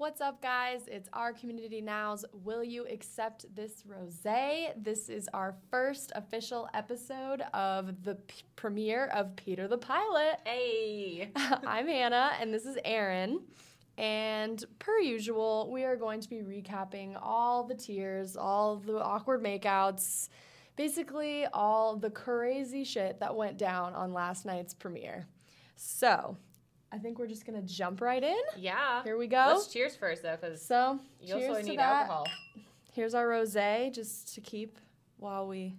[0.00, 0.88] What's up, guys?
[0.90, 4.72] It's our community now's Will You Accept This Rosé?
[4.82, 10.40] This is our first official episode of the p- premiere of Peter the Pilot.
[10.46, 11.30] Hey.
[11.36, 13.40] I'm Hannah, and this is Erin.
[13.98, 19.44] And per usual, we are going to be recapping all the tears, all the awkward
[19.44, 20.30] makeouts,
[20.76, 25.26] basically all the crazy shit that went down on last night's premiere.
[25.76, 26.38] So,
[26.92, 28.36] I think we're just gonna jump right in.
[28.56, 29.02] Yeah.
[29.04, 29.44] Here we go.
[29.48, 32.08] Let's cheers first, though, because So, you cheers also need that.
[32.08, 32.26] alcohol.
[32.92, 34.78] Here's our rosé, just to keep
[35.18, 35.76] while we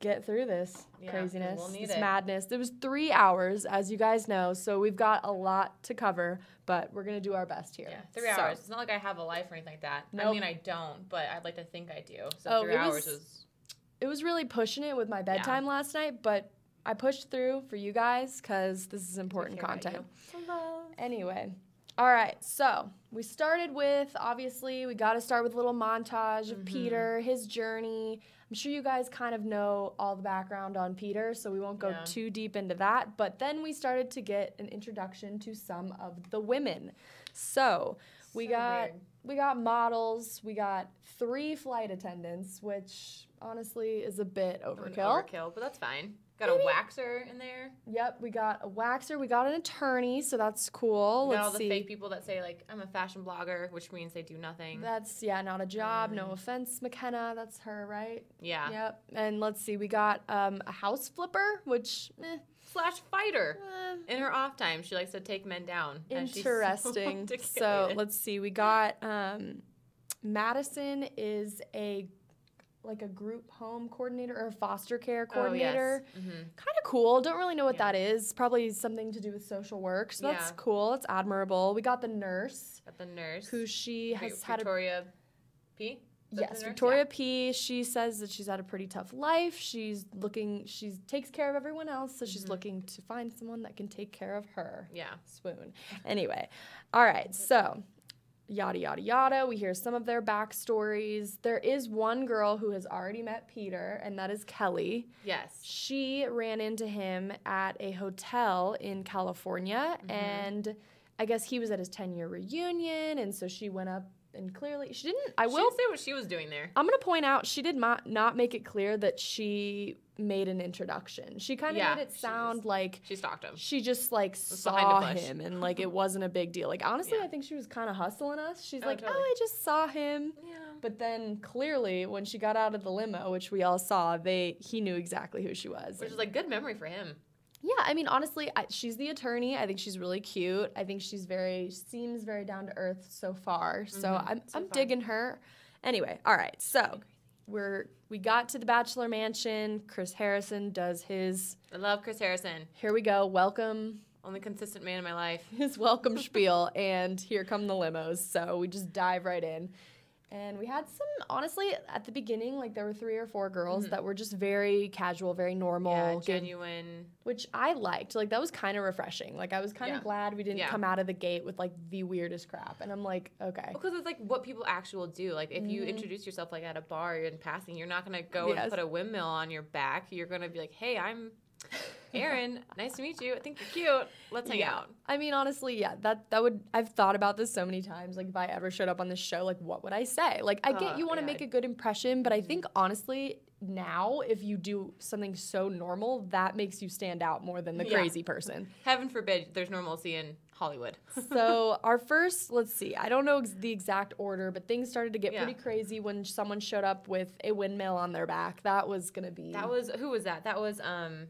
[0.00, 2.00] get through this Yeah, craziness, we'll need this it.
[2.00, 2.46] madness.
[2.50, 6.40] It was three hours, as you guys know, so we've got a lot to cover,
[6.66, 7.88] but we're gonna do our best here.
[7.90, 8.58] Yeah, three So, hours.
[8.58, 10.06] It's not like I have a life or anything like that.
[10.18, 12.28] I mean, I don't, but I'd like to think I do.
[12.38, 13.46] So Oh, three hours was- was.
[14.00, 16.50] It was really pushing it with my bedtime last night, but
[16.86, 20.04] I pushed through for you guys because this is important content.
[20.98, 21.52] Anyway,
[21.98, 22.36] all right.
[22.42, 26.64] So we started with obviously we got to start with a little montage of Mhm.
[26.66, 28.20] Peter, his journey.
[28.48, 31.78] I'm sure you guys kind of know all the background on Peter, so we won't
[31.78, 32.02] go Yeah.
[32.04, 33.16] too deep into that.
[33.16, 36.92] But then we started to get an introduction to some of the women.
[37.32, 37.96] So
[38.34, 39.00] we So got weird.
[39.22, 45.24] we got models, we got three flight attendants, which honestly is a bit An overkill.
[45.24, 46.14] Overkill, but that's fine.
[46.40, 46.62] Got Maybe.
[46.64, 47.70] a waxer in there.
[47.86, 51.28] Yep, we got a waxer, we got an attorney, so that's cool.
[51.28, 51.68] We got Let's all the see.
[51.68, 54.80] fake people that say like I'm a fashion blogger, which means they do nothing.
[54.80, 56.12] That's yeah, not a job.
[56.12, 56.32] No Mm.
[56.32, 57.34] offense, McKenna.
[57.36, 58.24] That's her, right?
[58.40, 58.70] yeah.
[58.70, 59.02] Yep.
[59.12, 62.38] And let's see, we got um, a house flipper, which eh,
[62.72, 63.58] Slash fighter.
[64.08, 66.00] eh, In her off time, she likes to take men down.
[66.10, 67.38] she's so interesting.
[67.58, 69.62] so let's see, we got um,
[70.22, 72.06] Madison is a
[72.82, 76.04] like a group home coordinator or a foster care coordinator.
[76.06, 76.24] Oh, yes.
[76.24, 76.32] Mhm.
[76.56, 77.20] Kind of cool.
[77.20, 77.92] Don't really know what Yeah.
[77.92, 78.32] that is.
[78.32, 80.12] Probably something to do with social work.
[80.12, 80.56] So that's Yeah.
[80.56, 80.94] cool.
[80.94, 81.74] It's admirable.
[81.74, 83.48] We got the nurse Got the nurse.
[83.48, 85.04] who she has had Victoria
[85.76, 86.00] P.
[86.32, 86.62] Is that the Yes?
[86.62, 87.52] Victoria P.
[87.52, 89.56] She says that she's had a pretty tough life.
[89.56, 92.50] She's looking, she takes care of everyone else, so she's Mhm.
[92.50, 94.88] looking to find someone that can take care of her.
[94.92, 95.04] Yeah.
[95.10, 95.16] yeah.
[95.24, 95.74] Swoon.
[96.04, 96.48] Anyway,
[96.94, 97.82] all right, so
[98.50, 99.46] yada, yada, yada.
[99.46, 101.38] We hear some of their backstories.
[101.42, 105.08] There is one girl who has already met Peter, and that is Kelly.
[105.24, 105.60] Yes.
[105.62, 110.10] She ran into him at a hotel in California, Mhm.
[110.10, 110.76] and
[111.18, 114.04] I guess he was at his 10 year reunion, and so she went up
[114.34, 116.70] and clearly, she didn't, I will say what she was doing there.
[116.76, 120.60] I'm gonna point out she did not not make it clear that she made an
[120.60, 121.38] introduction.
[121.38, 123.54] She kind of Yeah, made it she sound was- like She stalked him.
[123.56, 126.68] she just like saw him and like it wasn't a big deal.
[126.68, 127.24] Like honestly, Yeah.
[127.24, 128.62] I think she was kind of hustling us.
[128.62, 129.18] She's Oh, like, totally.
[129.18, 130.54] "Oh, I just saw him." Yeah.
[130.82, 134.56] But then clearly, when she got out of the limo, which we all saw, they
[134.60, 135.98] he knew exactly who she was.
[136.00, 137.16] Which is like good memory for him.
[137.62, 139.56] Yeah, I mean, honestly, I, she's the attorney.
[139.56, 140.70] I think she's really cute.
[140.76, 143.86] I think she's very seems very down to earth so far.
[143.86, 144.72] So Mhm, I'm so I'm far.
[144.72, 145.40] digging her.
[145.84, 146.54] Anyway, all right.
[146.58, 147.00] So
[147.46, 149.82] we're we got to the bachelor mansion.
[149.86, 151.56] Chris Harrison does his.
[151.72, 152.62] I love Chris Harrison.
[152.74, 153.26] Here we go.
[153.26, 155.42] Welcome Only consistent man in my life.
[155.56, 158.18] his welcome spiel, and here come the limos.
[158.18, 159.70] So we just dive right in.
[160.32, 163.86] And we had some, honestly, at the beginning, like there were three or four girls
[163.86, 163.90] Mhm.
[163.90, 167.06] that were just very casual, very normal, yeah, good genuine.
[167.24, 168.14] which I liked.
[168.14, 169.36] Like that was kind of refreshing.
[169.36, 170.02] Like I was kind of Yeah.
[170.04, 170.68] glad we didn't Yeah.
[170.68, 172.80] come out of the gate with like the weirdest crap.
[172.80, 173.70] And I'm like, okay.
[173.72, 175.32] Because it's like what people actually do.
[175.32, 175.88] Like if you Mhm.
[175.88, 178.58] introduce yourself like at a bar in passing, you're not gonna go Yes.
[178.62, 180.06] and put a windmill on your back.
[180.10, 181.32] You're gonna be like, "Hey, I'm
[182.14, 182.60] Erin.
[182.76, 183.34] nice to meet you.
[183.34, 184.08] I think you're cute.
[184.30, 184.74] Let's hang Yeah.
[184.74, 188.16] out." I mean, honestly, yeah, that that would I've thought about this so many times.
[188.16, 190.40] Like if I ever showed up on this show, like what would I say?
[190.42, 191.32] Like I get Uh, you want to yeah.
[191.32, 196.20] make a good impression, but I think honestly now if you do something so normal,
[196.30, 197.92] that makes you stand out more than the Yeah.
[197.98, 198.68] crazy person.
[198.84, 200.96] Heaven forbid there's normalcy in Hollywood.
[201.32, 205.12] so our first, let's see, I don't know ex- the exact order, but things started
[205.12, 205.44] to get Yeah.
[205.44, 208.62] pretty crazy when someone showed up with a windmill on their back.
[208.62, 210.44] That was gonna be that was who was that?
[210.44, 211.26] That was um,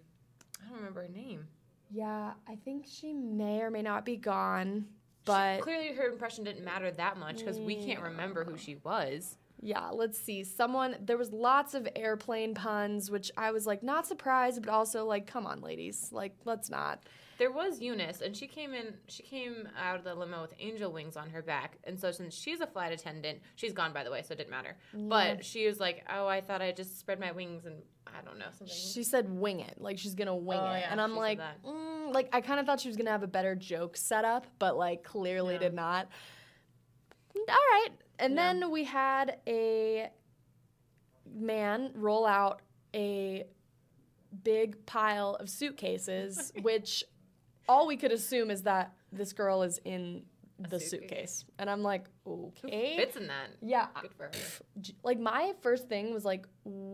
[0.65, 1.47] I don't remember her name.
[1.91, 4.87] Yeah, I think she may or may not be gone,
[5.25, 9.37] but Clearly, her impression didn't matter that much because we can't remember who she was.
[9.63, 10.43] Yeah, let's see.
[10.45, 15.05] Someone there was lots of airplane puns, which I was like not surprised, but also
[15.05, 17.03] like, come on, ladies, like let's not.
[17.39, 18.93] There was Eunice, and she came in.
[19.09, 22.35] She came out of the limo with angel wings on her back, and so since
[22.35, 24.77] she's a flight attendant, she's gone by the way, so it didn't matter.
[24.93, 27.77] But she was like, "Oh, I thought I just spread my wings and
[28.07, 30.89] I don't know something." She said wing it, like she's gonna wing Oh, it, yeah,
[30.91, 33.55] and I'm like, mm, like I kind of thought she was gonna have a better
[33.55, 35.61] joke set up, but like clearly Yeah.
[35.61, 36.09] did not.
[37.49, 37.89] All right,
[38.19, 38.53] and Yeah.
[38.53, 40.11] then we had a
[41.33, 42.63] man roll out
[42.95, 43.45] a
[44.43, 47.05] big pile of suitcases, which
[47.69, 50.25] all we could assume is that this girl is in
[50.59, 50.91] the suitcase.
[50.91, 51.45] suitcase.
[51.59, 52.97] And I'm like, Who okay.
[52.97, 53.49] fits in that?
[53.63, 53.87] Yeah.
[54.03, 54.31] Good for her.
[55.03, 56.47] like my first thing was like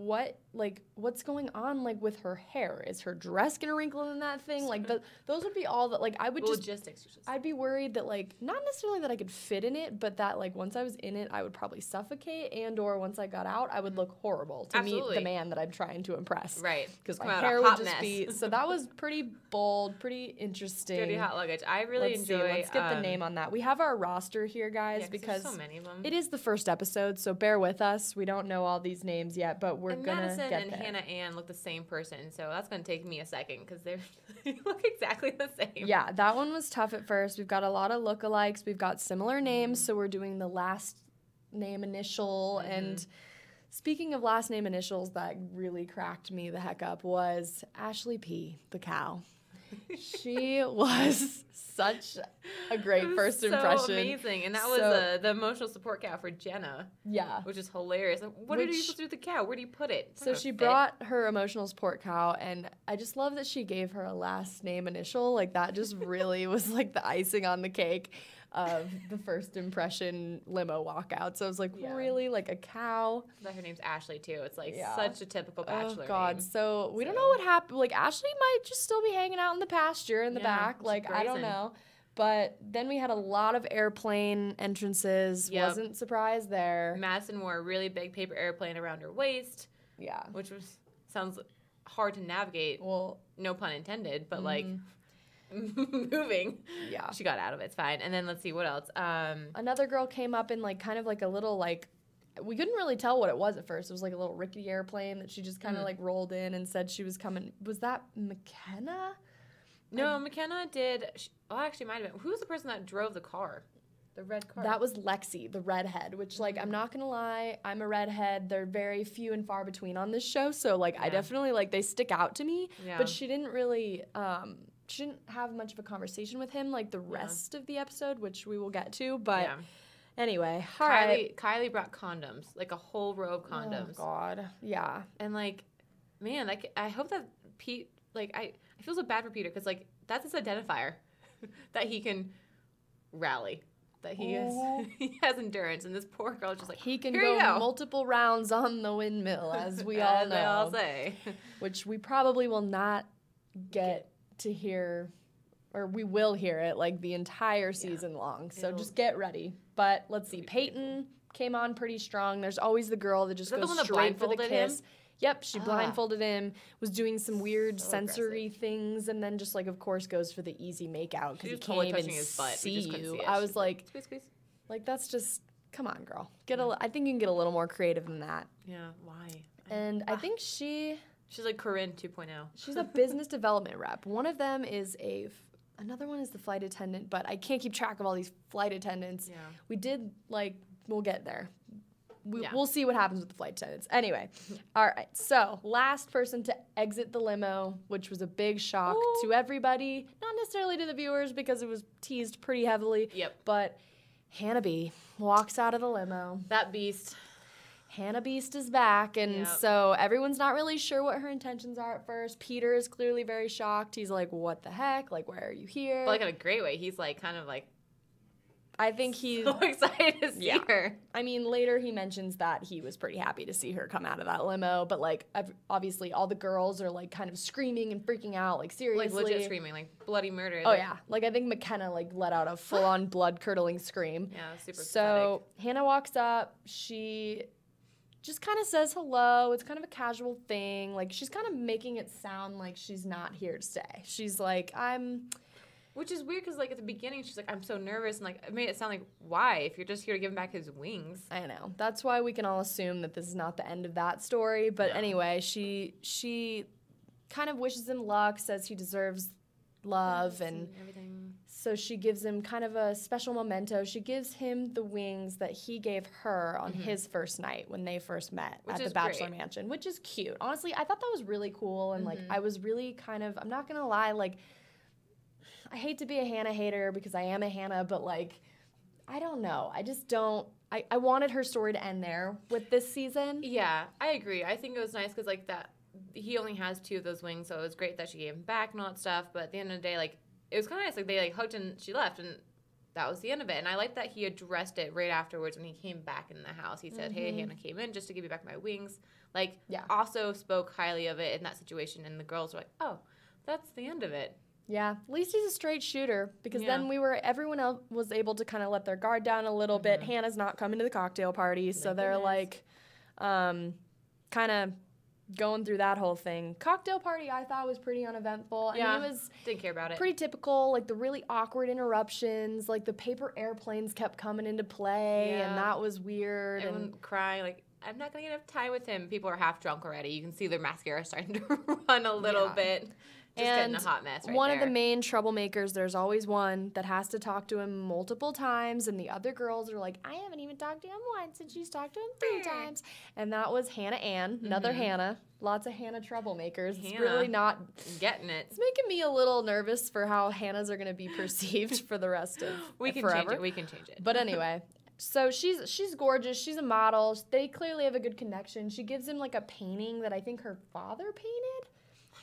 [0.06, 4.20] what like what's going on like with her hair is her dress gonna wrinkle in
[4.20, 7.04] that thing like the, those would be all that like i would just Logistics.
[7.04, 7.32] You should say.
[7.32, 10.38] i'd be worried that like not necessarily that i could fit in it but that
[10.38, 13.44] like once i was in it i would probably suffocate and or once i got
[13.46, 16.88] out i would look horrible to meet the man that i'm trying to impress Right.
[17.02, 18.00] because my hair would just mess.
[18.00, 21.60] be so that was pretty bold pretty interesting Dirty hot luggage.
[21.68, 22.46] I really let's enjoy.
[22.46, 25.06] see let's get the um, name on that we have our roster here guys yeah,
[25.08, 26.00] 'cause because so many of them.
[26.04, 28.14] it is the first episode, so bear with us.
[28.16, 30.78] We don't know all these names yet, but we're gonna Madison get and there.
[30.78, 33.96] Hannah Ann look the same person, so that's gonna take me a second because they
[34.44, 35.86] they look exactly the same.
[35.86, 37.38] Yeah, that one was tough at first.
[37.38, 38.64] We've got a lot of lookalikes.
[38.64, 40.98] We've got similar names, so we're doing the last
[41.52, 42.60] name initial.
[42.62, 42.72] Mm-hmm.
[42.72, 43.06] And
[43.70, 48.58] speaking of last name initials, that really cracked me the heck up was Ashley P,
[48.70, 49.22] the cow.
[49.98, 52.16] She was such
[52.70, 53.92] a great first so impression.
[53.98, 57.42] amazing, and that was uh, the emotional support cow for Jenna, Yeah.
[57.42, 58.22] which is hilarious.
[58.22, 59.44] Like, what are you Which- supposed to do with the cow?
[59.44, 60.12] Where do you put it?
[60.14, 60.58] So she fit.
[60.58, 64.64] brought her emotional support cow, and I just love that she gave her a last
[64.64, 65.34] name initial.
[65.34, 68.10] Like that just really was like the icing on the cake
[68.56, 71.36] of the first impression limo walkout.
[71.36, 71.94] So I was like, Yeah.
[71.94, 73.22] really, like a cow?
[73.42, 74.40] That her name's Ashley too.
[74.44, 74.96] It's like Yeah.
[74.96, 76.36] such a typical bachelor oh God!
[76.36, 76.40] name.
[76.44, 77.78] So we don't know what happened.
[77.78, 80.82] Like Ashley might just still be hanging out in the pasture in the Yeah, back.
[80.82, 81.74] Like I don't know.
[82.14, 85.50] But then we had a lot of airplane entrances.
[85.50, 85.68] Yep.
[85.68, 86.96] Wasn't surprised there.
[86.98, 89.68] Madison wore a really big paper airplane around her waist,
[89.98, 90.22] Yeah.
[90.32, 91.38] which was sounds
[91.86, 92.82] hard to navigate.
[92.82, 94.80] Well, No pun intended, but like Mhm.
[95.52, 96.58] moving.
[96.90, 97.10] yeah.
[97.12, 97.64] She got out of it.
[97.64, 98.00] It's fine.
[98.00, 98.88] And then let's see what else.
[98.96, 101.88] Um, another girl came up in like kind of like a little like
[102.42, 103.88] we couldn't really tell what it was at first.
[103.90, 105.86] It was like a little rickety airplane that she just kind of Mhm.
[105.86, 107.52] like rolled in and said she was coming.
[107.64, 109.12] Was that McKenna?
[109.90, 111.06] no, McKenna did.
[111.16, 112.20] She, oh, actually, might have been.
[112.20, 113.62] Who was the person that drove the car?
[114.16, 114.64] The red car.
[114.64, 116.14] That was Lexi, the redhead.
[116.14, 118.48] Which like I'm not gonna lie, I'm a redhead.
[118.48, 121.82] They're very few and far between on this show, so like I definitely like they
[121.82, 122.68] stick out to me.
[122.84, 122.98] yeah.
[122.98, 124.04] But she didn't really.
[124.14, 124.56] um
[124.88, 128.18] she didn't have much of a conversation with him like the rest of the episode,
[128.18, 129.18] which we will get to.
[129.18, 129.56] But yeah.
[130.18, 131.36] anyway, all right.
[131.36, 133.94] Kylie, Kylie brought condoms, like a whole row of oh, condoms.
[133.98, 135.02] Oh God, yeah.
[135.18, 135.64] and like
[136.20, 137.28] man like i hope that
[137.58, 140.94] pete like i i feel so bad for peter because like that's his identifier
[141.72, 142.30] that he can
[143.12, 143.62] rally
[144.02, 144.54] that he is
[144.98, 147.58] he has endurance and this poor girl is just like He can go, go.
[147.58, 150.30] multiple rounds on the windmill, as we all know.
[150.30, 151.14] they all say
[151.58, 153.06] Which we probably will not
[153.70, 155.10] get to hear,
[155.74, 158.50] or we will hear it like the entire season long.
[158.50, 159.54] So It'll- just get ready.
[159.74, 160.42] But let's see.
[160.42, 162.40] Peyton came on pretty strong.
[162.40, 164.50] There's always the girl that just that the goes one that straight for the blindfolded
[164.50, 164.78] him?
[165.18, 165.64] Yep, she Ah.
[165.64, 170.06] blindfolded him, was doing some weird So sensory things, and then just like, of course,
[170.06, 172.54] goes for the easy make out because he can't even touching his butt.
[172.58, 173.18] See you.
[173.18, 173.24] see.
[173.24, 174.22] I was was like, squeeze squeeze
[174.68, 175.40] like that's just
[175.72, 176.30] come on, girl.
[176.46, 176.76] Get a.
[176.80, 178.46] I think you can get a little more creative than that.
[178.66, 179.28] yeah why
[179.70, 180.16] And I Ah.
[180.16, 182.08] think she she's like corinne oh.
[182.08, 184.06] 2.0 she's a business development rep.
[184.06, 185.28] One of them is a
[185.78, 188.72] another one is the flight attendant, but I can't keep track of all these flight
[188.72, 189.28] attendants.
[189.28, 189.36] yeah
[189.68, 190.54] We did like
[190.88, 191.50] we'll get there.
[192.24, 192.50] We, Yeah.
[192.52, 193.86] We'll see what happens with the flight attendants.
[193.90, 194.28] Anyway,
[194.76, 195.06] all right.
[195.12, 199.18] So last person to exit the limo, which was a big shock Ooh.
[199.22, 203.10] to everybody, not necessarily to the viewers because it was teased pretty heavily.
[203.14, 203.78] yep But
[204.30, 206.40] Hannah B walks out of the limo.
[206.48, 207.14] that beast
[207.96, 209.46] Hannah Beast is back, and Yep.
[209.58, 212.38] so everyone's not really sure what her intentions are at first.
[212.38, 213.94] Peter is clearly very shocked.
[213.94, 215.10] He's like, "What the heck?
[215.10, 217.46] Like, why are you here?" but like in a great way he's like kind of
[217.46, 217.66] like
[218.78, 220.58] I think he's so excited to see Yeah.
[220.68, 224.04] her I mean, later he mentions that he was pretty happy to see her come
[224.04, 225.24] out of that limo, but like,
[225.70, 229.08] obviously, all the girls are like kind of screaming and freaking out, like seriously.
[229.08, 232.34] like legit screaming like bloody murder Oh Like, yeah, like I think McKenna like let
[232.34, 234.28] out a full-on blood-curdling scream.
[234.34, 236.56] yeah super So Hannah walks up.
[236.66, 237.44] She
[238.26, 239.52] just kind of says hello.
[239.52, 240.94] It's kind of a casual thing.
[240.94, 244.02] Like she's kind of making it sound like she's not here to stay.
[244.04, 245.30] She's like, I'm.
[245.94, 248.42] Which is weird because like at the beginning she's like I'm so nervous and like
[248.46, 250.70] it made it sound like why if you're just here to give him back his
[250.70, 251.22] wings.
[251.30, 251.72] I know.
[251.78, 254.68] That's why we can all assume that this is not the end of that story.
[254.68, 254.98] But No.
[254.98, 256.66] anyway, she she
[257.30, 259.30] kind of wishes him luck, says he deserves
[259.84, 261.25] love, and everything.
[261.48, 263.84] So she gives him kind of a special memento.
[263.84, 266.76] She gives him the wings that he gave her on Mhm.
[266.82, 269.38] his first night when they first met Which at the Bachelor great.
[269.38, 270.36] Mansion, which is cute.
[270.40, 271.92] Honestly, I thought that was really cool.
[271.94, 272.26] And like, Mhm.
[272.30, 274.34] I was really kind of, I'm not going to lie, like,
[275.72, 278.40] I hate to be a Hannah hater because I am a Hannah, but like,
[279.08, 279.70] I don't know.
[279.74, 280.48] I just don't.
[280.72, 283.40] I, I wanted her story to end there with this season.
[283.44, 284.42] Yeah, I agree.
[284.44, 285.70] I think it was nice because like that
[286.12, 288.42] he only has two of those wings, so it was great that she gave him
[288.42, 289.26] back and all that stuff.
[289.32, 290.18] But at the end of the day, like
[290.50, 290.96] it was kind of nice.
[290.96, 292.36] Like they like hugged and she left, and
[292.94, 293.56] that was the end of it.
[293.58, 296.48] And I like that he addressed it right afterwards when he came back in the
[296.50, 296.80] house.
[296.80, 297.38] He said, "Hey, Mhm.
[297.40, 299.00] Hannah came in just to give you back my wings."
[299.34, 299.84] Like, Yeah.
[299.90, 303.00] also spoke highly of it in that situation, and the girls were like, "Oh,
[303.44, 304.36] that's the end of it."
[304.68, 306.68] Yeah, at least he's a straight shooter because Yeah.
[306.76, 309.54] then we were everyone else was able to kind of let their guard down a
[309.54, 310.00] little bit.
[310.00, 310.04] Mhm.
[310.04, 312.64] Hannah's not coming to the cocktail party, so they're like,
[313.18, 313.74] um,
[314.30, 314.72] kind of
[315.34, 316.54] going through that whole thing.
[316.58, 318.70] Cocktail party I thought was pretty uneventful.
[318.74, 318.94] I Yeah.
[318.98, 319.98] mean, it was Didn't care about it.
[319.98, 325.30] pretty typical, like the really awkward interruptions, like the paper airplanes kept coming into play,
[325.30, 325.48] Yeah.
[325.48, 326.62] and that was weird.
[326.62, 327.62] Everyone And crying like.
[327.88, 329.06] I'm not gonna get enough time with him.
[329.08, 330.08] People are half drunk already.
[330.10, 331.40] You can see their mascara starting to
[331.88, 332.54] run a little Yeah.
[332.54, 332.88] bit.
[333.36, 334.58] Just getting And a hot mess right one there.
[334.60, 338.88] of the main troublemakers, there's always one that has to talk to him multiple times,
[338.88, 341.68] and the other girls are like, I haven't even talked to him once, and she's
[341.68, 342.82] talked to him three times.
[343.16, 344.76] And that was Hannah Ann, another Mhm.
[344.76, 345.18] Hannah.
[345.40, 346.82] Lots of Hannah troublemakers.
[346.82, 347.58] It's really not.
[348.00, 348.46] Getting it.
[348.48, 351.98] It's making me a little nervous for how Hannahs are going to be perceived for
[351.98, 353.20] the rest of We can forever.
[353.20, 353.40] change it.
[353.42, 353.98] We can change it.
[354.02, 354.62] But anyway,
[354.96, 356.40] so she's she's gorgeous.
[356.42, 357.14] She's a model.
[357.30, 358.70] They clearly have a good connection.
[358.70, 361.68] She gives him like a painting that I think her father painted.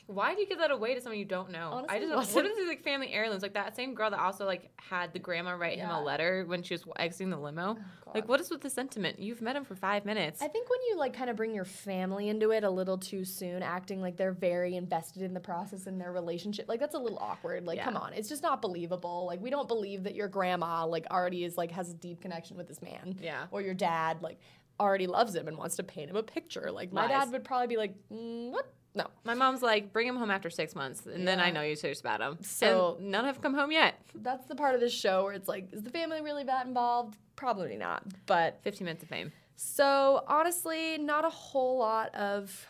[0.07, 1.69] Why do you give that away to someone you don't know?
[1.73, 3.41] Honestly, I just wasn't- what are these like family heirlooms?
[3.41, 6.61] Like that same girl that also like had the grandma write him a letter when
[6.61, 7.77] she was exiting the limo.
[8.13, 9.17] Like what is with the sentiment?
[9.19, 10.41] You've met him for five minutes.
[10.41, 13.23] I think when you like kind of bring your family into it a little too
[13.25, 16.99] soon, acting like they're very invested in the process and their relationship, like that's a
[16.99, 17.65] little awkward.
[17.65, 17.85] Like, Yeah.
[17.85, 19.25] come on, it's just not believable.
[19.25, 22.57] Like, we don't believe that your grandma like already is like has a deep connection
[22.57, 23.45] with this man, yeah.
[23.51, 24.37] or your dad like
[24.79, 26.71] already loves him and wants to paint him a picture.
[26.71, 27.09] Like, my Lies.
[27.09, 28.71] dad would probably be like, mm, what?
[28.95, 29.07] No.
[29.23, 31.99] My mom's like, bring him home after six months, and then I know you're serious
[31.99, 32.37] about him.
[32.43, 33.95] So- and none have come home yet.
[34.13, 37.17] That's the part of this show where it's like, is the family really that involved?
[37.35, 38.03] Probably not.
[38.27, 39.31] But Fifteen minutes of fame.
[39.55, 42.67] So honestly, not a whole lot of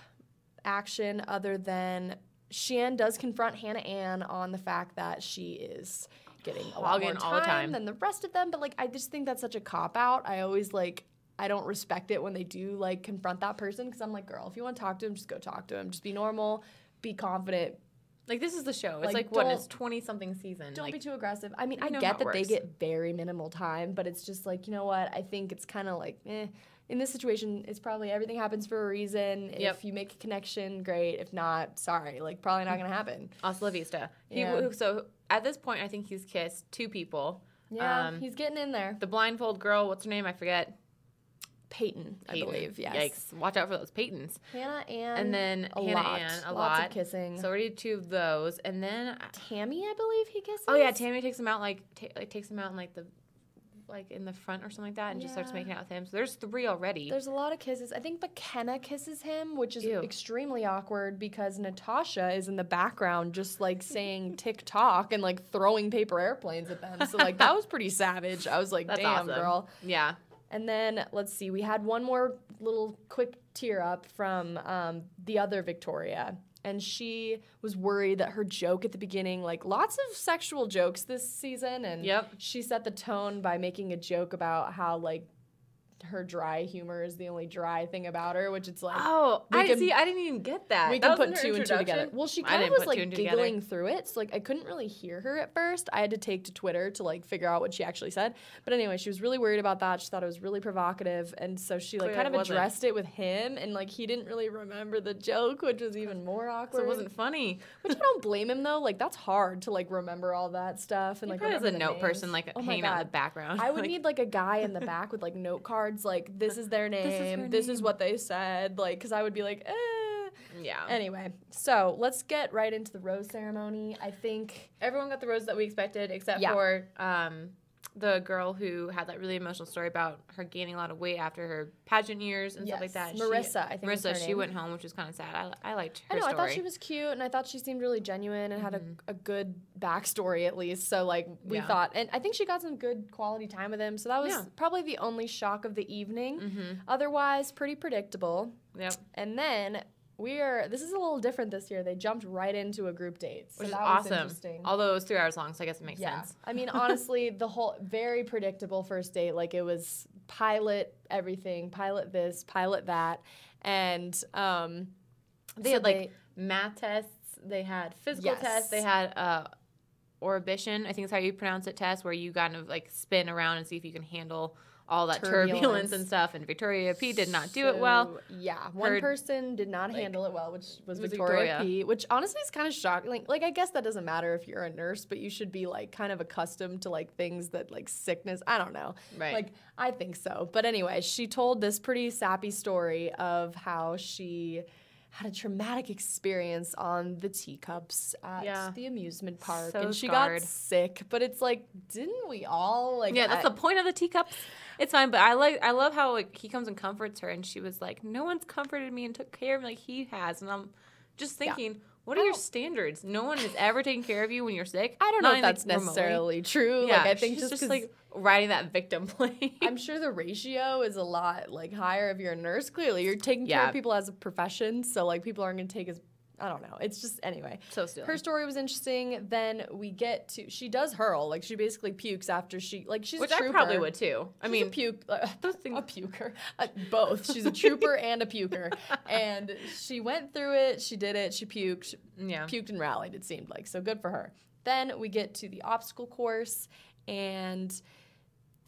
[0.65, 2.15] action other than
[2.51, 6.07] Shiann does confront Hannah Ann on the fact that she is
[6.43, 7.71] getting a lot more time, all the time.
[7.71, 8.51] than the rest of them.
[8.51, 10.27] But like, I just think that's such a cop out.
[10.27, 11.03] I always like.
[11.39, 14.47] I don't respect it when they do like confront that person because I'm like, girl,
[14.49, 15.89] if you want to talk to him, just go talk to him.
[15.89, 16.63] Just be normal,
[17.01, 17.75] be confident.
[18.27, 18.97] Like this is the show.
[19.03, 19.47] It's Like, like, what?
[19.47, 20.73] It's twenty something season.
[20.73, 21.53] Don't like, be too aggressive.
[21.57, 24.73] I mean, I get that they get very minimal time, but it's just like, you
[24.73, 25.13] know what?
[25.13, 26.47] I think it's kind of like, eh.
[26.89, 29.53] In this situation, it's probably everything happens for a reason.
[29.57, 29.75] Yep.
[29.75, 31.17] If you make a connection, great.
[31.19, 32.19] If not, sorry.
[32.19, 33.29] Like, probably not going to happen.
[33.41, 34.09] Hasta la vista.
[34.29, 34.69] He, Yeah.
[34.71, 37.41] So at this point, I think he's kissed two people.
[37.71, 38.97] Yeah, Um, he's getting in there.
[38.99, 39.87] The blindfold girl.
[39.87, 40.25] What's her name?
[40.25, 40.77] I forget.
[41.73, 42.77] Peyton, I believe.
[42.77, 42.95] Yes.
[42.95, 43.33] Yikes!
[43.37, 44.37] Watch out for those Peytons.
[44.53, 46.19] Hannah and, And then a Hannah lot.
[46.21, 46.85] Ann, a Lots lot.
[46.85, 47.41] of kissing.
[47.41, 49.17] So already two of those, and then uh,
[49.49, 50.65] Tammy, I believe he kisses.
[50.67, 53.05] oh yeah, Tammy takes him out like ta- like takes him out in like the
[53.89, 56.05] like in the front or something like that, and just starts making out with him.
[56.05, 57.11] So there's three already.
[57.11, 57.91] There's a lot of kisses.
[57.91, 59.99] I think McKenna kisses him, which is Ew.
[59.99, 65.91] extremely awkward because Natasha is in the background just like saying TikTok and like throwing
[65.91, 67.05] paper airplanes at them.
[67.07, 68.47] So like that was pretty savage.
[68.47, 69.27] I was like, That's damn, awesome.
[69.35, 69.69] girl.
[69.83, 70.15] yeah,
[70.53, 75.39] And then let's see, we had one more little quick tear up from um, the
[75.39, 76.37] other Victoria.
[76.63, 81.01] And she was worried that her joke at the beginning, like lots of sexual jokes
[81.03, 82.33] this season, and Yep.
[82.37, 85.27] she set the tone by making a joke about how like
[86.03, 89.67] her dry humor is the only dry thing about her, which it's like Oh, I
[89.67, 89.91] can- see.
[89.91, 90.91] I didn't even get that.
[90.91, 92.09] we That can put two and two together.
[92.11, 93.23] Well, she kind of was like two together.
[93.37, 95.89] giggling through it, so like I couldn't really hear her at first.
[95.93, 98.35] I had to take to Twitter to like figure out what she actually said.
[98.65, 100.01] But anyway, she was really worried about that.
[100.01, 102.93] She thought it was really provocative, and so she like Clearly kind of addressed it
[102.93, 106.79] with him, and like he didn't really remember the joke, which was even more awkward.
[106.79, 107.59] So it wasn't funny.
[107.81, 108.79] Which I don't blame him though.
[108.79, 111.99] Like that's hard to like remember all that stuff and He like was a note
[111.99, 113.61] person, like Oh hanging out in the background.
[113.61, 116.37] I would Like, need like a guy in the back with like note cards, like
[116.37, 117.83] this is their is name, this is name.
[117.85, 120.29] what they said, like because I would be like, eh.
[120.61, 120.85] yeah.
[120.89, 123.95] Anyway, so let's get right into the rose ceremony.
[124.01, 126.53] I think Everyone got the rose that we expected, except Yeah.
[126.53, 127.49] for um,
[127.95, 131.17] the girl who had that really emotional story about her gaining a lot of weight
[131.17, 133.15] after her pageant years and stuff like Yes, that.
[133.15, 134.37] She- Marissa, I think Marissa, she name.
[134.37, 135.35] went home, which was kind of sad.
[135.35, 136.33] I, I liked her I know story.
[136.33, 138.81] I thought she was cute and I thought she seemed really genuine and had a,
[139.07, 140.89] a good backstory at least.
[140.89, 141.67] So like we Yeah.
[141.67, 143.97] thought, and I think she got some good quality time with him.
[143.99, 144.45] So that was Yeah.
[144.55, 146.39] probably the only shock of the evening.
[146.39, 146.73] Mm-hmm.
[146.87, 148.53] Otherwise, pretty predictable.
[148.77, 148.95] Yep.
[149.13, 149.83] And then
[150.23, 150.67] we are.
[150.69, 151.83] This is a little different this year.
[151.83, 154.13] They jumped right into a group date, so Which is awesome.
[154.13, 154.61] interesting.
[154.63, 156.35] Although it was three hours long, so I guess it makes yeah, sense.
[156.45, 159.33] I mean, honestly, the whole very predictable first date.
[159.35, 163.21] Like it was pilot everything, pilot this, pilot that,
[163.61, 164.87] and um,
[165.57, 167.11] They so had like math tests,
[167.43, 169.47] they had physical tests, they had uh,
[170.21, 173.29] Orbitron, I think is how you pronounce it, test, where you kind of like spin
[173.29, 174.55] around and see if you can handle
[174.89, 175.91] all that turbulence, Turbulence.
[175.93, 176.33] and stuff.
[176.33, 178.19] And Victoria P did not do it well.
[178.29, 181.59] Yeah, one Heard, person did not handle it well, which was, was Victoria, Victoria.
[181.63, 181.83] P.
[181.85, 183.09] Which honestly is kind of shocking.
[183.09, 185.65] Like, like I guess that doesn't matter if you're a nurse, but you should be
[185.67, 188.41] like kind of accustomed to like things that like sickness.
[188.45, 188.95] I don't know.
[189.17, 189.33] Right.
[189.33, 189.47] Like
[189.77, 190.49] I think so.
[190.51, 194.63] But anyway, she told this pretty sappy story of how she
[195.11, 198.71] had a traumatic experience on the teacups at Yeah.
[198.73, 200.39] the amusement park So and she scarred.
[200.41, 203.85] got sick but it's like didn't we all like Yeah, that's I- the point of
[203.85, 204.33] the teacups.
[204.79, 207.45] It's fine, but I like I love how like he comes and comforts her, and
[207.45, 210.41] she was like, "No one's comforted me and took care of me like he has,"
[210.41, 210.69] and I'm
[211.17, 211.53] just Yeah.
[211.55, 213.03] thinking, what I are your standards?
[213.03, 214.97] No one has ever taken care of you when you're sick.
[214.99, 215.85] I don't know if that's remotely.
[215.85, 216.87] necessarily true.
[216.87, 219.55] Yeah, like I think just, just like riding that victim plane.
[219.61, 222.69] I'm sure the ratio is a lot like higher if you're a nurse.
[222.69, 223.67] Clearly, you're taking care Yeah.
[223.67, 226.01] of people as a profession, so like people aren't going to take as
[226.39, 226.77] I don't know.
[226.81, 227.59] It's just anyway.
[227.69, 228.07] so silly.
[228.07, 229.27] Her story was interesting.
[229.29, 233.19] Then we get to she does hurl like she basically pukes after she like she's
[233.19, 233.53] which a I trooper.
[233.53, 234.27] probably would too.
[234.41, 237.31] I She's mean, a puke uh, a puker uh, both.
[237.31, 238.73] She's a trooper and a puker,
[239.09, 240.81] and she went through it.
[240.81, 241.33] She did it.
[241.33, 243.67] She puked yeah, puked and rallied, it seemed like.
[243.67, 244.33] So good for her.
[244.63, 246.67] Then we get to the obstacle course
[247.07, 247.81] and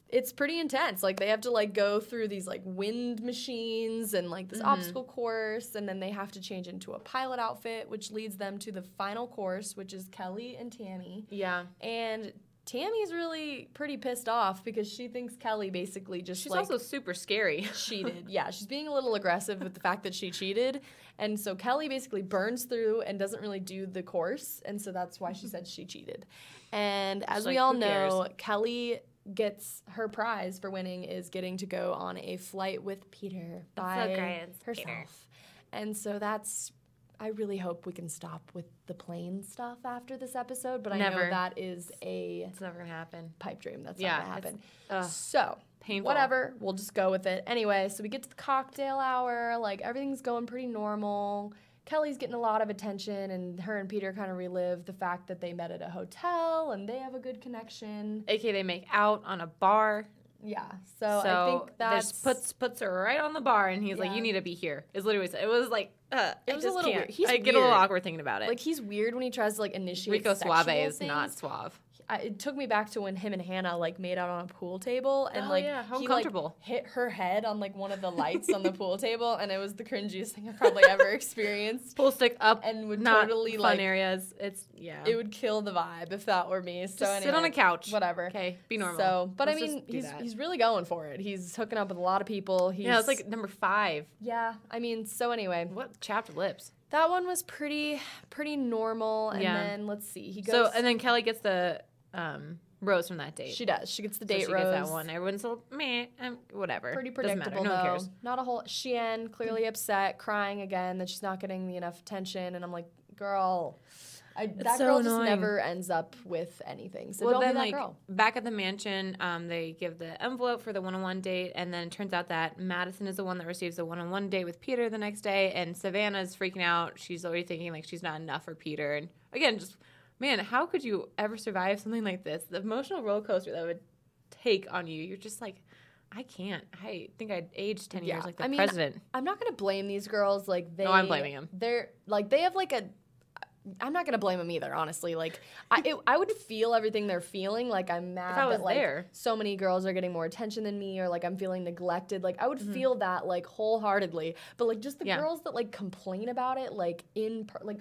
[0.10, 1.02] it's pretty intense.
[1.04, 4.70] Like they have to like go through these like wind machines and like this mm-hmm.
[4.70, 8.58] obstacle course and then they have to change into a pilot outfit which leads them
[8.60, 11.26] to the final course which is Kelly and Tammy.
[11.30, 11.64] yeah.
[11.82, 12.34] And
[12.66, 17.14] Tammy's really pretty pissed off because she thinks Kelly basically just She's like also super
[17.14, 17.62] scary.
[17.76, 18.26] cheated.
[18.28, 20.82] Yeah, she's being a little aggressive with the fact that she cheated.
[21.20, 24.62] And so Kelly basically burns through and doesn't really do the course.
[24.66, 26.26] And so that's why she said she cheated.
[26.72, 29.00] And as She's we like, all know, cares?" Kelly
[29.34, 34.08] gets her prize for winning is getting to go on a flight with Peter by
[34.16, 34.86] great, herself.
[34.88, 35.06] Peter.
[35.72, 36.72] And so that's
[37.18, 40.98] I really hope we can stop with the plane stuff after this episode, but I
[40.98, 41.30] know Never.
[41.30, 43.34] that is a It's never gonna happen.
[43.40, 43.84] pipe dream.
[43.84, 44.58] That's Yeah, not gonna
[44.90, 45.04] happen.
[45.10, 46.06] so painful.
[46.08, 47.44] whatever, we'll just go with it.
[47.48, 49.58] Anyway, so we get to the cocktail hour.
[49.58, 51.54] Like everything's going pretty normal.
[51.86, 55.28] Kelly's getting a lot of attention, and her and Peter kind of relive the fact
[55.28, 58.24] that they met at a hotel and they have a good connection.
[58.28, 60.08] AK, they make out on a bar.
[60.44, 60.64] Yeah,
[61.00, 63.98] so, So, I think that's this puts puts her right on the bar, and he's
[63.98, 65.44] like, "You need to be here." Is literally what he said.
[65.44, 66.96] it was like uh, It I was a little can't.
[67.08, 67.10] weird.
[67.10, 67.74] He's I get a little weird.
[67.82, 68.48] awkward thinking about it.
[68.50, 70.12] like he's weird when he tries to like initiate.
[70.12, 71.80] Rico Suave is not suave.
[72.08, 74.48] I, it took me back to when him and Hannah like made out on a
[74.48, 76.28] pool table and Oh, like yeah, he like
[76.60, 79.58] hit her head on like one of the lights on the pool table and it
[79.58, 81.96] was the cringiest thing I've probably ever experienced.
[81.96, 84.34] Pool stick up And would not totally, fun like- areas.
[84.40, 85.04] It's yeah.
[85.06, 86.86] It would kill the vibe if that were me.
[86.88, 87.92] So Just sit on a couch.
[87.92, 88.28] Whatever.
[88.28, 88.98] Okay, be normal.
[89.00, 90.22] So, but Let's I mean, he's that.
[90.22, 91.20] he's really going for it.
[91.20, 92.70] He's hooking up with a lot of people.
[92.70, 94.06] He's, yeah, it's like number five.
[94.22, 94.54] yeah.
[94.70, 96.72] I mean, so anyway, What chapped lips?
[96.92, 99.32] that one was pretty pretty normal.
[99.32, 99.56] And Yeah.
[99.64, 100.52] then let's see, he goes.
[100.54, 101.82] So and then Kelly gets the
[102.16, 103.54] um, rose from that date.
[103.54, 103.90] she does.
[103.90, 104.64] She gets the So date she rose.
[104.74, 105.10] gets that one.
[105.10, 106.94] Everyone's a little meh, um, whatever.
[106.94, 107.82] Pretty predictable No one though.
[107.84, 108.10] cares.
[108.24, 108.62] Not a whole.
[108.64, 112.88] Shiann clearly upset, crying again that she's not getting the enough attention, and I'm like,
[113.16, 113.80] girl,
[114.38, 117.14] I, that so girl just never ends up with anything.
[117.14, 117.98] So well, don't then, be that like girl.
[118.10, 121.88] back at the mansion, um, they give the envelope for the one-on-one date, and then
[121.88, 124.90] it turns out that Madison is the one that receives the one-on-one date with Peter
[124.90, 127.00] the next day, and Savannah's freaking out.
[127.00, 129.78] She's already thinking like she's not enough for Peter, and again, just
[130.20, 132.44] man, how could you ever survive something like this?
[132.50, 133.80] The emotional roller coaster that would
[134.32, 135.02] take on you.
[135.04, 135.62] You're just like,
[136.12, 136.64] I can't.
[136.84, 139.02] I think I'd aged ten Yeah, years like the I mean, president.
[139.14, 140.48] I'm not gonna blame these girls.
[140.48, 140.84] Like they.
[140.86, 141.50] No, I'm blaming 'em.
[141.52, 142.84] They're like they have like a.
[143.82, 144.74] I'm not gonna blame them either.
[144.76, 145.40] Honestly, like
[145.72, 147.68] I, it, I would feel everything they're feeling.
[147.68, 149.08] Like I'm mad that like there.
[149.12, 152.22] so many girls are getting more attention than me, or like I'm feeling neglected.
[152.24, 152.74] Like I would Mm-hmm.
[152.74, 154.36] feel that like wholeheartedly.
[154.58, 155.18] But like just the Yeah.
[155.20, 157.80] girls that like complain about it, like in per- like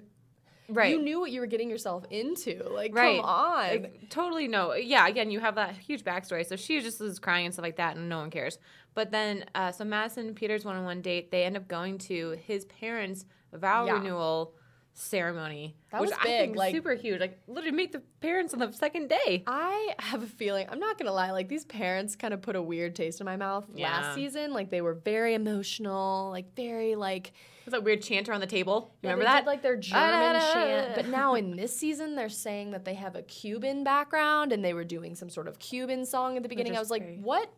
[0.67, 0.91] Right.
[0.91, 2.63] you knew what you were getting yourself into.
[2.69, 3.17] Like Right.
[3.17, 3.67] come on.
[3.69, 4.73] Like, totally no.
[4.73, 6.45] Yeah, again, you have that huge backstory.
[6.45, 8.57] So she just is crying and stuff like that, and no one cares.
[8.93, 11.97] But then, uh, so Madison and Peter's one on one date, they end up going
[11.99, 13.93] to his parents' vow Yeah.
[13.93, 14.55] renewal
[14.95, 17.19] ceremony, That which was I think like- super huge.
[17.19, 19.43] Like, literally meet the parents on the second day.
[19.45, 22.61] I have a feeling, I'm not gonna lie, like these parents kind of put a
[22.61, 23.91] weird taste in my mouth Yeah.
[23.91, 24.53] last season.
[24.53, 27.33] Like they were very emotional, like very like
[27.65, 28.91] There's that weird chanter on the table.
[29.01, 29.41] You yeah, remember that?
[29.41, 30.01] Did, like their German
[30.37, 30.95] Ah, chant.
[30.95, 34.73] But now in this season they're saying that they have a Cuban background and they
[34.73, 36.75] were doing some sort of Cuban song at the beginning.
[36.75, 37.51] I was like, what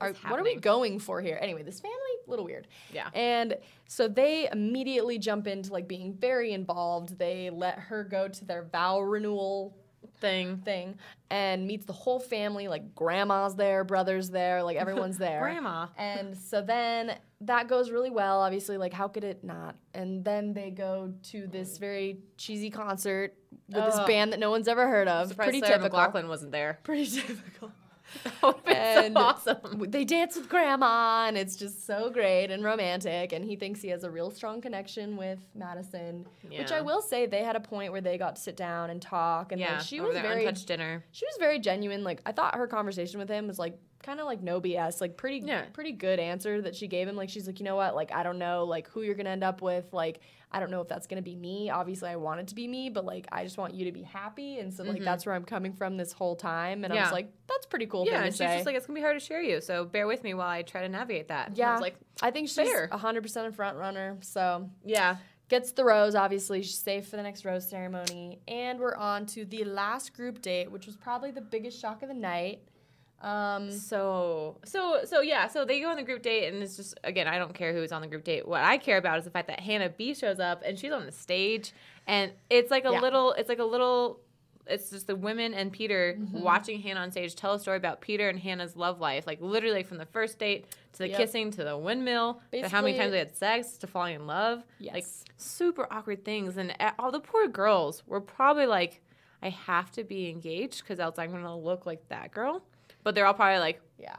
[0.00, 1.38] are what are we going for here?
[1.40, 2.66] Anyway, this family, a little weird.
[2.92, 3.08] Yeah.
[3.14, 3.56] And
[3.86, 7.18] so they immediately jump into like being very involved.
[7.18, 9.76] They let her go to their vow renewal
[10.20, 10.58] Thing.
[10.64, 10.96] thing
[11.30, 15.88] and meets the whole family like grandma's there brothers there like everyone's there Grandma.
[15.98, 20.54] and so then that goes really well obviously like how could it not and then
[20.54, 23.34] they go to this very cheesy concert
[23.68, 26.52] with this band that no one's ever heard of Surprised pretty Sarah typical McLachlan wasn't
[26.52, 26.78] there.
[26.82, 27.70] pretty typical
[28.42, 29.90] Oh, And so awesome.
[29.90, 33.88] they dance with grandma and it's just so great and romantic and he thinks he
[33.88, 37.92] has a real strong connection with madison which i will say they had a point
[37.92, 40.66] where they got to sit down and talk and Yeah, like, she was very untouched
[40.66, 41.04] dinner.
[41.12, 44.26] she was very genuine like i thought her conversation with him was like kind of
[44.26, 45.64] like no bs like pretty Yeah.
[45.72, 48.22] pretty good answer that she gave him like she's like you know what like i
[48.22, 50.20] don't know like who you're gonna end up with like
[50.56, 51.70] i don't know if that's gonna be me.
[51.70, 54.02] Obviously i want it to be me but like i just want you to be
[54.02, 54.58] happy.
[54.58, 56.84] And so like that's where i'm coming from this whole time.
[56.84, 57.04] And i Mm-hmm.
[57.04, 58.54] Was like that's pretty cool Yeah, thing and to she's say.
[58.56, 60.62] just like, it's gonna be hard to share you, so bear with me while I
[60.62, 61.48] try to navigate that.
[61.48, 61.72] And I yeah.
[61.72, 62.88] was like, i think she's fair.
[62.88, 64.70] 100% a front runner so.
[64.84, 65.16] Yeah,
[65.48, 66.62] gets the rose obviously.
[66.62, 68.40] She's safe for the next rose ceremony.
[68.48, 72.08] And we're on to the last group date which was probably the biggest shock of
[72.08, 72.60] the night
[73.22, 76.98] um So so so yeah, so they go on the group date and it's just
[77.04, 78.46] again, I don't care who's on the group date.
[78.46, 81.06] What I care about is the fact that Hannah B shows up and she's on
[81.06, 81.72] the stage
[82.06, 83.00] and it's like a Yeah.
[83.00, 84.20] little it's like a little
[84.68, 86.40] it's just the women and Peter Mm-hmm.
[86.40, 89.84] watching Hannah on stage tell a story about Peter and Hannah's love life, like literally
[89.84, 91.18] from the first date to the Yep.
[91.18, 94.64] kissing to the windmill, to how many times they had sex, to falling in love.
[94.80, 94.94] Yes.
[94.94, 96.56] Like super awkward things.
[96.56, 99.00] And uh, all the poor girls were probably like,
[99.40, 102.64] I have to be engaged because else I'm going to look like that girl.
[103.06, 104.16] But they're all probably like, yeah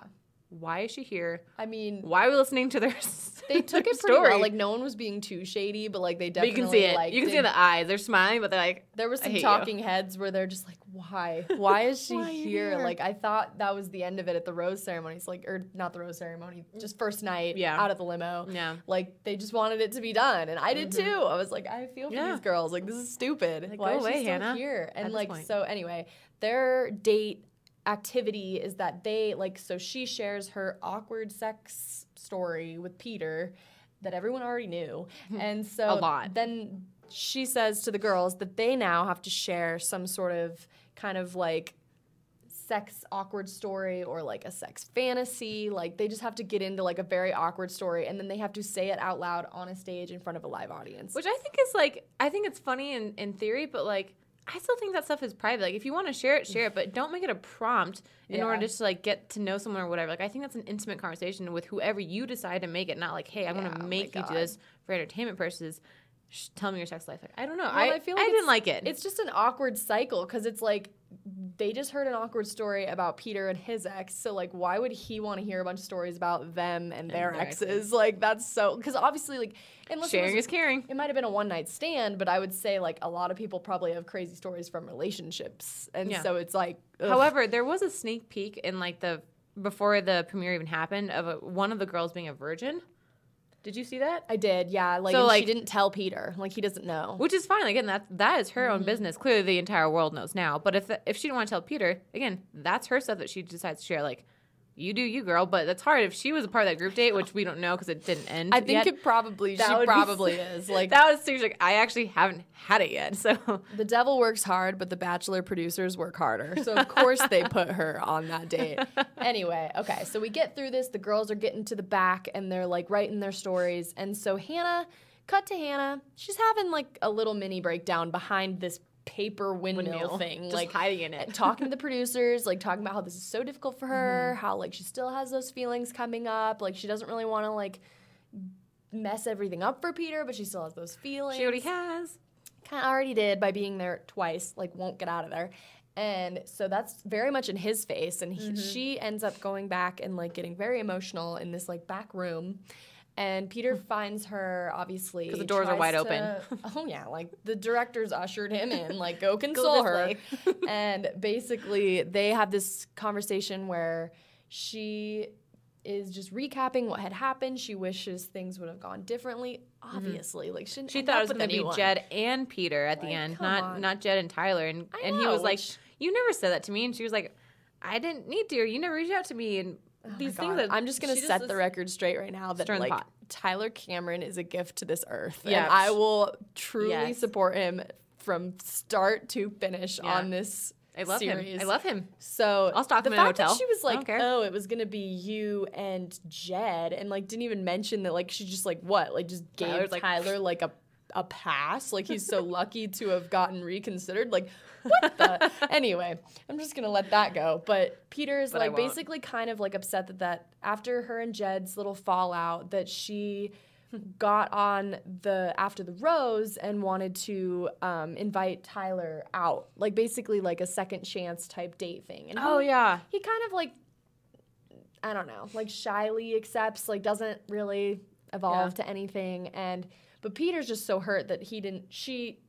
[0.49, 1.41] why is she here?
[1.57, 2.95] i mean Why are we listening to their
[3.49, 4.29] they took their it pretty story?
[4.29, 6.71] well like no one was being too shady but like they but you definitely can
[6.71, 7.13] see it.
[7.13, 7.87] You can see the eyes.
[7.89, 9.41] They're smiling, but they're like, there were I some hate you.
[9.43, 12.69] talking heads where they're just like why why is she Why here?
[12.77, 12.79] here?
[12.79, 15.17] like i thought that was the end of it at the rose ceremony.
[15.17, 17.77] It's like or not the rose ceremony just first night Yeah.
[17.77, 18.77] out of the limo yeah.
[18.87, 21.67] like they just wanted it to be done and i did too i was like
[21.67, 22.25] i feel for Mm-hmm.
[22.25, 22.31] Yeah.
[22.31, 25.11] these girls like this is stupid Like, why go is she still Hannah, here and
[25.11, 26.05] like so anyway
[26.39, 27.43] their date
[27.87, 33.53] activity is that they like so she shares her awkward sex story with peter
[34.01, 35.07] that everyone already knew.
[35.29, 35.41] Hmm.
[35.41, 36.33] And so A lot.
[36.33, 40.67] then she says to the girls that they now have to share some sort of
[40.95, 41.73] kind of like
[42.47, 45.69] sex awkward story or like a sex fantasy.
[45.69, 48.37] Like they just have to get into like a very awkward story and then they
[48.37, 51.15] have to say it out loud on a stage in front of a live audience.
[51.15, 54.13] Which I think is like, I think it's funny in, in theory, but like,
[54.47, 55.61] I still think that stuff is private.
[55.63, 58.01] Like, if you want to share it, share it, but don't make it a prompt
[58.29, 58.45] in Yeah.
[58.45, 60.09] order just to like get to know someone or whatever.
[60.11, 62.97] Like, I think that's an intimate conversation with whoever you decide to make it.
[62.97, 65.81] Not like, hey, I'm Yeah, gonna oh make you do this for entertainment purposes.
[66.55, 67.19] Tell me your sex life.
[67.37, 67.63] I don't know.
[67.63, 68.83] Well, I, I feel like I didn't like it.
[68.85, 70.89] it's just an awkward cycle because it's like
[71.55, 74.13] they just heard an awkward story about Peter and his ex.
[74.13, 77.09] So like, why would he want to hear a bunch of stories about them and
[77.09, 77.61] their their exes?
[77.69, 77.91] exes.
[77.93, 79.53] Like that's so because obviously like
[79.89, 80.83] unless it Sharing was- is caring.
[80.89, 83.31] It might have been a one night stand, but I would say like a lot
[83.31, 86.23] of people probably have crazy stories from relationships, and Yeah.
[86.23, 86.77] so it's like.
[86.99, 87.07] ugh.
[87.09, 89.21] However, there was a sneak peek in like the
[89.61, 92.81] before the premiere even happened of a, one of the girls being a virgin.
[93.63, 94.23] Did you see that?
[94.29, 94.97] I did, yeah.
[94.99, 96.33] Like, So, like- she didn't tell Peter.
[96.37, 97.15] Like, he doesn't know.
[97.17, 97.67] Which is fine.
[97.67, 98.73] Again, that that is her Mm-hmm.
[98.75, 99.17] own business.
[99.17, 100.57] Clearly, the entire world knows now.
[100.57, 103.41] But if if she didn't want to tell Peter, again, that's her stuff that she
[103.41, 104.03] decides to share.
[104.03, 104.25] Like,
[104.77, 105.47] you do you, girl.
[105.47, 107.59] But that's hard if she was a part of that group date, which we don't
[107.59, 108.53] know because it didn't end.
[108.53, 108.87] I think yet.
[108.87, 110.69] it probably she would be probably is.
[110.69, 111.49] Like that was seriously.
[111.49, 113.15] Like, I actually haven't had it yet.
[113.17, 116.55] So the devil works hard, but the Bachelor producers work harder.
[116.63, 118.79] So of course they put her on that date.
[119.17, 120.89] Anyway, okay, so we get through this.
[120.89, 123.93] The girls are getting to the back and they're like writing their stories.
[123.97, 124.87] And so Hannah,
[125.25, 126.01] cut to Hannah.
[126.15, 130.17] She's having like a little mini breakdown behind this paper windmill, Windmill.
[130.19, 131.33] thing, Just like hiding in it.
[131.33, 134.41] talking to the producers, like talking about how this is so difficult for her, Mm-hmm.
[134.45, 137.51] how like she still has those feelings coming up, like she doesn't really want to
[137.51, 137.79] like
[138.91, 141.37] mess everything up for Peter, but she still has those feelings.
[141.37, 142.17] she already has.
[142.69, 145.49] kind of already did by being there twice, like won't get out of there.
[145.95, 148.21] And so that's very much in his face.
[148.21, 148.55] And he, Mm-hmm.
[148.61, 152.59] she ends up going back and like getting very emotional in this like back room.
[153.17, 156.35] And Peter finds her obviously because the doors are wide to- open.
[156.75, 160.53] oh yeah, like the directors ushered him in, like go console this her.
[160.69, 164.11] and basically they have this conversation where
[164.49, 165.29] she
[165.83, 167.59] is just recapping what had happened.
[167.59, 169.61] She wishes things would have gone differently.
[169.81, 170.87] Obviously, like she, Mm-hmm.
[170.89, 171.75] She thought it was going to be.
[171.75, 173.81] Jed and Peter at the end, not on.
[173.81, 174.67] not Jed and Tyler.
[174.67, 175.59] And I and he know, was like,
[175.97, 177.35] "You never said that to me." And she was like,
[177.81, 178.55] "I didn't need to.
[178.57, 179.77] You never reached out to me." And
[180.09, 182.73] Oh these things that I'm just gonna set the record straight right now that Stir
[182.75, 183.07] in the like pot.
[183.29, 185.63] Tyler Cameron is a gift to this earth, Yeah.
[185.65, 187.17] and I will truly Yes.
[187.19, 187.81] support him
[188.17, 190.17] from start to finish Yeah.
[190.17, 191.45] on this I love series.
[191.55, 191.59] him.
[191.61, 192.07] I love him.
[192.17, 194.97] So I'll stalk the him fact that she was like, "Oh, it was gonna be
[194.97, 199.27] you and Jed," and like didn't even mention that like she just like what like
[199.27, 200.71] just gave Tyler's like- Tyler like a
[201.13, 204.31] a pass, like he's so lucky to have gotten reconsidered.
[204.31, 204.49] Like
[204.83, 205.51] what the?
[205.69, 206.17] anyway,
[206.49, 207.61] I'm just gonna let that go.
[207.65, 211.77] But Peter's But like basically kind of like upset that that after her and Jed's
[211.77, 213.51] little fallout that she
[214.19, 220.41] got on the after the rose and wanted to um, invite Tyler out, like basically
[220.41, 222.29] like a second chance type date thing.
[222.29, 222.99] And Oh he, yeah.
[223.09, 223.71] he kind of like
[225.03, 228.01] I don't know, like shyly accepts, like doesn't really
[228.33, 229.49] evolve to anything.
[229.49, 229.87] And
[230.27, 232.39] but Peter's just so hurt that he didn't she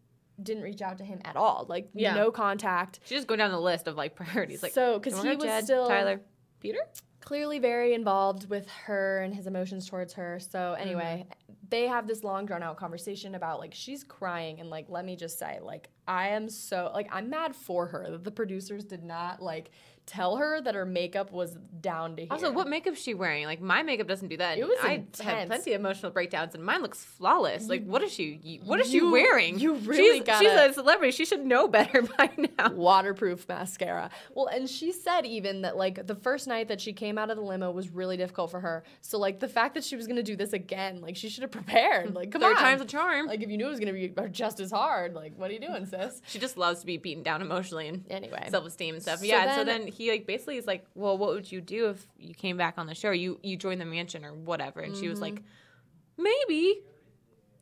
[0.42, 1.64] didn't reach out to him at all.
[1.68, 2.14] Like Yeah.
[2.14, 2.98] no contact.
[3.04, 4.64] She's just going down the list of like priorities.
[4.64, 6.20] Like so because he was Jed, still Tyler,
[6.58, 6.80] Peter.
[7.20, 10.40] clearly very involved with her and his emotions towards her.
[10.40, 10.82] So mm-hmm.
[10.82, 11.26] anyway,
[11.68, 15.14] they have this long drawn out conversation about like she's crying and like let me
[15.14, 19.04] just say like I am so like I'm mad for her that the producers did
[19.04, 19.70] not like
[20.08, 22.28] tell her that her makeup was down to here.
[22.32, 23.44] Also, what makeup is she wearing?
[23.44, 24.58] Like my makeup doesn't do that.
[24.58, 25.20] It was I intense.
[25.20, 27.68] had plenty of emotional breakdowns, and mine looks flawless.
[27.68, 28.40] like what is she?
[28.42, 29.58] you- What is she wearing?
[29.58, 31.12] you really she's, gotta- she's a celebrity.
[31.12, 32.70] She should know better by now.
[32.72, 34.10] waterproof mascara.
[34.34, 37.36] Well, and she said even that like the first night that she came out of
[37.36, 38.84] the limo was really difficult for her.
[39.02, 41.50] So like the fact that she was gonna do this again, like she should have
[41.52, 42.14] prepared.
[42.18, 43.26] Like come Third on, time's a charm.
[43.26, 45.60] Like if you knew it was gonna be just as hard, like what are you
[45.60, 46.20] doing, sis?
[46.26, 49.18] she just loves to be beaten down emotionally and Anyway, self esteem and stuff.
[49.20, 49.42] So yeah.
[49.42, 52.06] and so then- then he like basically is like, well, what would you do if
[52.18, 53.10] you came back on the show?
[53.10, 56.22] You you joined the mansion or whatever, and she was like, Mm-hmm.
[56.22, 56.80] maybe.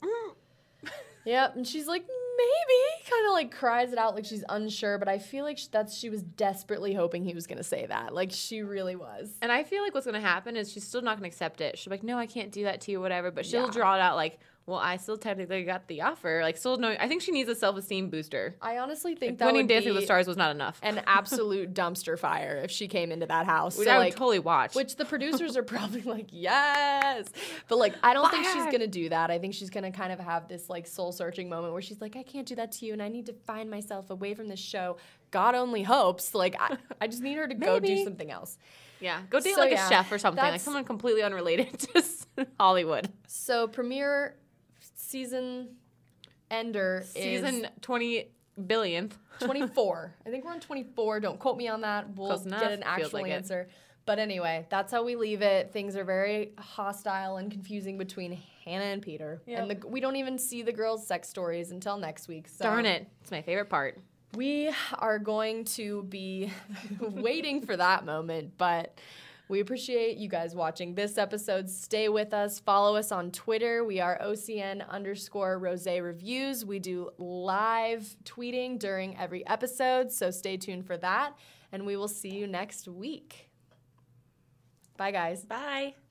[0.03, 0.35] Mm.
[1.25, 5.09] Yep, and she's like, maybe, kind of like cries it out like she's unsure, but
[5.09, 8.15] I feel like sh- that's she was desperately hoping he was gonna say that.
[8.15, 9.33] Like she really was.
[9.43, 11.79] And I feel like what's gonna happen is she's still not gonna accept it.
[11.79, 13.33] She'll be like, no, I can't do that to you, whatever.
[13.33, 13.71] But she'll Yeah.
[13.73, 16.41] draw it out like, well, I still technically got the offer.
[16.43, 16.89] Like, still no.
[16.99, 18.57] I think she needs a self esteem booster.
[18.61, 20.81] I honestly think that Winning Dancing with the Stars was not enough.
[20.83, 23.79] an absolute dumpster fire if she came into that house.
[23.79, 24.75] Which So, I would like, totally watch.
[24.75, 27.29] which the producers are probably like, yes.
[27.69, 29.31] But like, I don't think she's gonna do that.
[29.31, 32.17] I think she's gonna kind of have this like soul searching moment where she's like,
[32.17, 34.59] I can't do that to you, and I need to find myself away from this
[34.61, 34.97] show.
[35.31, 36.35] God only hopes.
[36.35, 38.59] Like, I, I just need her to go do something else.
[39.01, 42.47] yeah, go date So, like yeah, a chef or something, like someone completely unrelated to
[42.59, 43.09] Hollywood.
[43.29, 44.35] So premiere
[45.07, 45.69] season
[46.51, 49.13] ender is Season is twenty billionth.
[49.41, 50.15] 24.
[50.25, 51.21] I think we're on 24.
[51.21, 52.17] Don't quote me on that.
[52.17, 53.35] We'll get an actual like it.
[53.35, 53.69] answer.
[54.07, 55.73] But anyway, that's how we leave it.
[55.73, 59.43] Things are very hostile and confusing between Hannah and Peter.
[59.47, 62.49] And the, we don't even see the girls' sex stories until next week.
[62.49, 63.99] So Darn it, it's my favorite part.
[64.35, 66.53] We are going to be
[67.01, 68.99] waiting for that moment, but
[69.49, 71.71] we appreciate you guys watching this episode.
[71.71, 72.59] Stay with us.
[72.59, 73.85] Follow us on Twitter.
[73.85, 76.65] We are OCN underscore Rose Reviews.
[76.65, 81.37] We do live tweeting during every episode, so stay tuned for that.
[81.71, 83.51] And we will see you next week.
[84.97, 85.45] Bye, guys.
[85.45, 86.06] Bye.